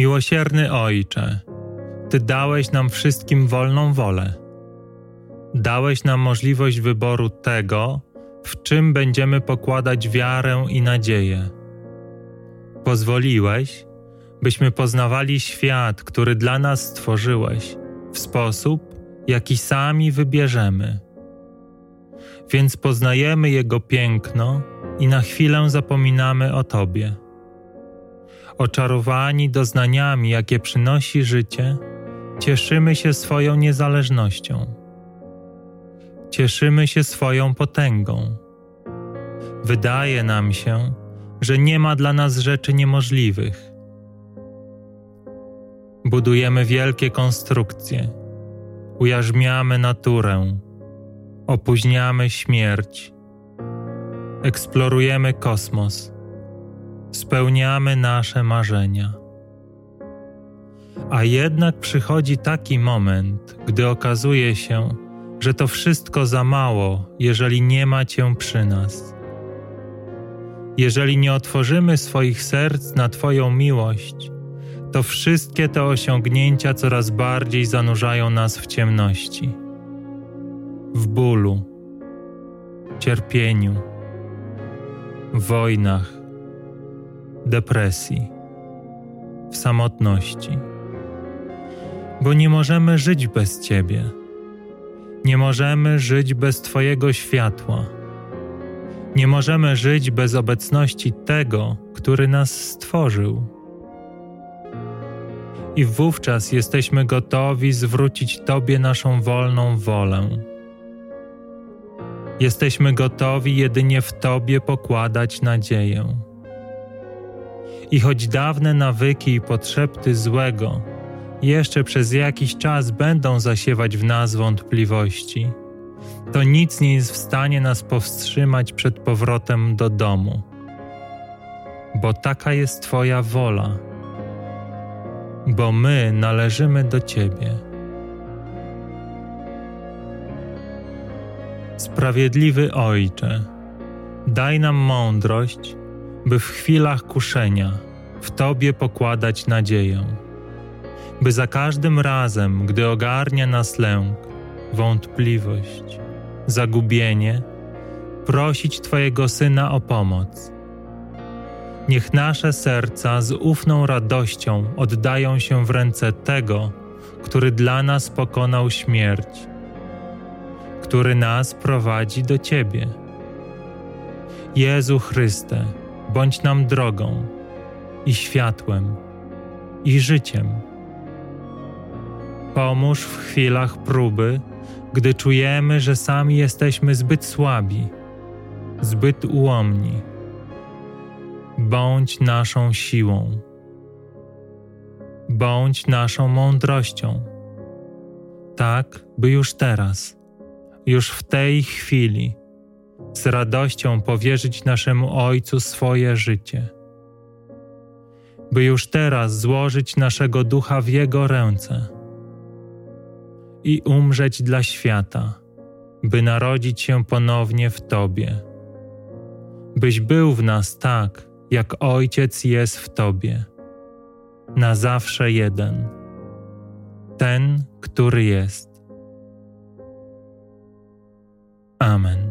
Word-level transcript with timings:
Miłosierny 0.00 0.72
Ojcze, 0.72 1.40
Ty 2.10 2.20
dałeś 2.20 2.72
nam 2.72 2.90
wszystkim 2.90 3.46
wolną 3.46 3.92
wolę. 3.92 4.34
Dałeś 5.54 6.04
nam 6.04 6.20
możliwość 6.20 6.80
wyboru 6.80 7.28
tego, 7.30 8.00
w 8.44 8.62
czym 8.62 8.92
będziemy 8.92 9.40
pokładać 9.40 10.08
wiarę 10.08 10.64
i 10.68 10.82
nadzieję. 10.82 11.48
Pozwoliłeś, 12.84 13.86
byśmy 14.42 14.70
poznawali 14.70 15.40
świat, 15.40 16.02
który 16.02 16.34
dla 16.34 16.58
nas 16.58 16.82
stworzyłeś, 16.82 17.76
w 18.12 18.18
sposób, 18.18 18.94
jaki 19.26 19.56
sami 19.56 20.12
wybierzemy. 20.12 21.00
Więc 22.52 22.76
poznajemy 22.76 23.50
Jego 23.50 23.80
piękno 23.80 24.62
i 24.98 25.06
na 25.06 25.20
chwilę 25.20 25.70
zapominamy 25.70 26.54
o 26.54 26.64
Tobie. 26.64 27.29
Oczarowani 28.60 29.50
doznaniami, 29.50 30.30
jakie 30.30 30.58
przynosi 30.58 31.24
życie, 31.24 31.76
cieszymy 32.38 32.96
się 32.96 33.12
swoją 33.12 33.54
niezależnością. 33.54 34.66
Cieszymy 36.30 36.86
się 36.86 37.04
swoją 37.04 37.54
potęgą. 37.54 38.36
Wydaje 39.64 40.22
nam 40.22 40.52
się, 40.52 40.92
że 41.40 41.58
nie 41.58 41.78
ma 41.78 41.96
dla 41.96 42.12
nas 42.12 42.38
rzeczy 42.38 42.74
niemożliwych. 42.74 43.72
Budujemy 46.04 46.64
wielkie 46.64 47.10
konstrukcje, 47.10 48.08
ujarzmiamy 48.98 49.78
naturę, 49.78 50.56
opóźniamy 51.46 52.30
śmierć, 52.30 53.12
eksplorujemy 54.42 55.32
kosmos, 55.32 56.12
spełniamy 57.12 57.96
nasze 57.96 58.42
marzenia. 58.42 59.12
A 61.10 61.24
jednak 61.24 61.80
przychodzi 61.80 62.38
taki 62.38 62.78
moment, 62.78 63.56
gdy 63.66 63.88
okazuje 63.88 64.56
się, 64.56 64.88
że 65.40 65.54
to 65.54 65.66
wszystko 65.66 66.26
za 66.26 66.44
mało, 66.44 67.06
jeżeli 67.18 67.62
nie 67.62 67.86
ma 67.86 68.04
Cię 68.04 68.34
przy 68.38 68.64
nas. 68.64 69.14
Jeżeli 70.76 71.16
nie 71.16 71.32
otworzymy 71.32 71.96
swoich 71.96 72.42
serc 72.42 72.94
na 72.94 73.08
Twoją 73.08 73.50
miłość, 73.50 74.30
to 74.92 75.02
wszystkie 75.02 75.68
te 75.68 75.84
osiągnięcia 75.84 76.74
coraz 76.74 77.10
bardziej 77.10 77.66
zanurzają 77.66 78.30
nas 78.30 78.58
w 78.58 78.66
ciemności, 78.66 79.54
w 80.94 81.06
bólu, 81.06 81.62
cierpieniu, 82.98 83.74
wojnach, 85.32 86.19
depresji, 87.46 88.30
w 89.50 89.56
samotności. 89.56 90.58
Bo 92.20 92.32
nie 92.32 92.48
możemy 92.48 92.98
żyć 92.98 93.28
bez 93.28 93.60
Ciebie. 93.60 94.04
Nie 95.24 95.36
możemy 95.36 95.98
żyć 95.98 96.34
bez 96.34 96.62
Twojego 96.62 97.12
światła. 97.12 97.84
Nie 99.16 99.26
możemy 99.26 99.76
żyć 99.76 100.10
bez 100.10 100.34
obecności 100.34 101.12
tego, 101.12 101.76
który 101.94 102.28
nas 102.28 102.50
stworzył. 102.50 103.46
I 105.76 105.84
wówczas 105.84 106.52
jesteśmy 106.52 107.04
gotowi 107.04 107.72
zwrócić 107.72 108.40
Tobie 108.40 108.78
naszą 108.78 109.22
wolną 109.22 109.76
wolę. 109.76 110.28
Jesteśmy 112.40 112.92
gotowi 112.92 113.56
jedynie 113.56 114.02
w 114.02 114.12
Tobie 114.12 114.60
pokładać 114.60 115.42
nadzieję. 115.42 116.29
I 117.90 118.00
choć 118.00 118.28
dawne 118.28 118.74
nawyki 118.74 119.34
i 119.34 119.40
potrzepty 119.40 120.14
złego 120.14 120.80
jeszcze 121.42 121.84
przez 121.84 122.12
jakiś 122.12 122.56
czas 122.56 122.90
będą 122.90 123.40
zasiewać 123.40 123.96
w 123.96 124.04
nas 124.04 124.34
wątpliwości, 124.34 125.50
to 126.32 126.42
nic 126.42 126.80
nie 126.80 126.94
jest 126.94 127.12
w 127.12 127.16
stanie 127.16 127.60
nas 127.60 127.82
powstrzymać 127.82 128.72
przed 128.72 128.98
powrotem 128.98 129.76
do 129.76 129.90
domu. 129.90 130.42
Bo 132.02 132.12
taka 132.12 132.52
jest 132.52 132.82
Twoja 132.82 133.22
wola, 133.22 133.78
bo 135.46 135.72
my 135.72 136.12
należymy 136.12 136.84
do 136.84 137.00
Ciebie. 137.00 137.54
Sprawiedliwy 141.76 142.72
Ojcze, 142.72 143.44
daj 144.26 144.60
nam 144.60 144.76
mądrość, 144.76 145.76
by 146.26 146.38
w 146.38 146.44
chwilach 146.44 147.02
kuszenia 147.02 147.72
w 148.20 148.30
Tobie 148.30 148.72
pokładać 148.72 149.46
nadzieję 149.46 150.04
by 151.22 151.32
za 151.32 151.46
każdym 151.46 152.00
razem, 152.00 152.66
gdy 152.66 152.88
ogarnia 152.88 153.46
nas 153.46 153.78
lęk, 153.78 154.16
wątpliwość, 154.72 156.00
zagubienie, 156.46 157.42
prosić 158.26 158.80
Twojego 158.80 159.28
Syna 159.28 159.72
o 159.72 159.80
pomoc. 159.80 160.52
Niech 161.88 162.12
nasze 162.12 162.52
serca 162.52 163.22
z 163.22 163.32
ufną 163.32 163.86
radością 163.86 164.64
oddają 164.76 165.38
się 165.38 165.64
w 165.64 165.70
ręce 165.70 166.12
tego, 166.12 166.72
który 167.22 167.50
dla 167.50 167.82
nas 167.82 168.10
pokonał 168.10 168.70
śmierć, 168.70 169.28
który 170.82 171.14
nas 171.14 171.54
prowadzi 171.54 172.22
do 172.22 172.38
Ciebie. 172.38 172.88
Jezu 174.56 174.98
Chryste, 174.98 175.64
bądź 176.12 176.42
nam 176.42 176.66
drogą 176.66 177.26
i 178.06 178.14
światłem 178.14 178.96
i 179.84 180.00
życiem. 180.00 180.48
Pomóż 182.54 183.00
w 183.00 183.16
chwilach 183.18 183.78
próby, 183.78 184.40
gdy 184.92 185.14
czujemy, 185.14 185.80
że 185.80 185.96
sami 185.96 186.36
jesteśmy 186.36 186.94
zbyt 186.94 187.24
słabi, 187.24 187.88
zbyt 188.80 189.24
ułomni. 189.24 190.02
Bądź 191.58 192.20
naszą 192.20 192.72
siłą. 192.72 193.30
Bądź 195.28 195.86
naszą 195.86 196.28
mądrością. 196.28 197.22
Tak, 198.56 199.04
by 199.18 199.30
już 199.30 199.54
teraz, 199.54 200.16
już 200.86 201.10
w 201.10 201.22
tej 201.22 201.62
chwili, 201.62 202.36
z 203.14 203.26
radością 203.26 204.00
powierzyć 204.00 204.64
naszemu 204.64 205.18
Ojcu 205.18 205.60
swoje 205.60 206.16
życie. 206.16 206.68
By 208.52 208.64
już 208.64 208.90
teraz 208.90 209.40
złożyć 209.40 209.96
naszego 209.96 210.44
ducha 210.44 210.80
w 210.80 210.88
Jego 210.88 211.26
ręce 211.26 211.86
i 213.64 213.82
umrzeć 213.86 214.42
dla 214.42 214.62
świata, 214.62 215.34
by 216.02 216.22
narodzić 216.22 216.80
się 216.80 217.04
ponownie 217.04 217.70
w 217.70 217.80
Tobie. 217.80 218.40
Byś 219.76 220.00
był 220.00 220.32
w 220.32 220.42
nas 220.42 220.78
tak, 220.78 221.28
jak 221.50 221.74
Ojciec 221.80 222.44
jest 222.44 222.78
w 222.78 222.88
Tobie, 222.88 223.44
na 224.56 224.74
zawsze 224.74 225.32
jeden, 225.32 225.88
ten, 227.18 227.64
który 227.80 228.24
jest. 228.24 228.70
Amen. 231.78 232.29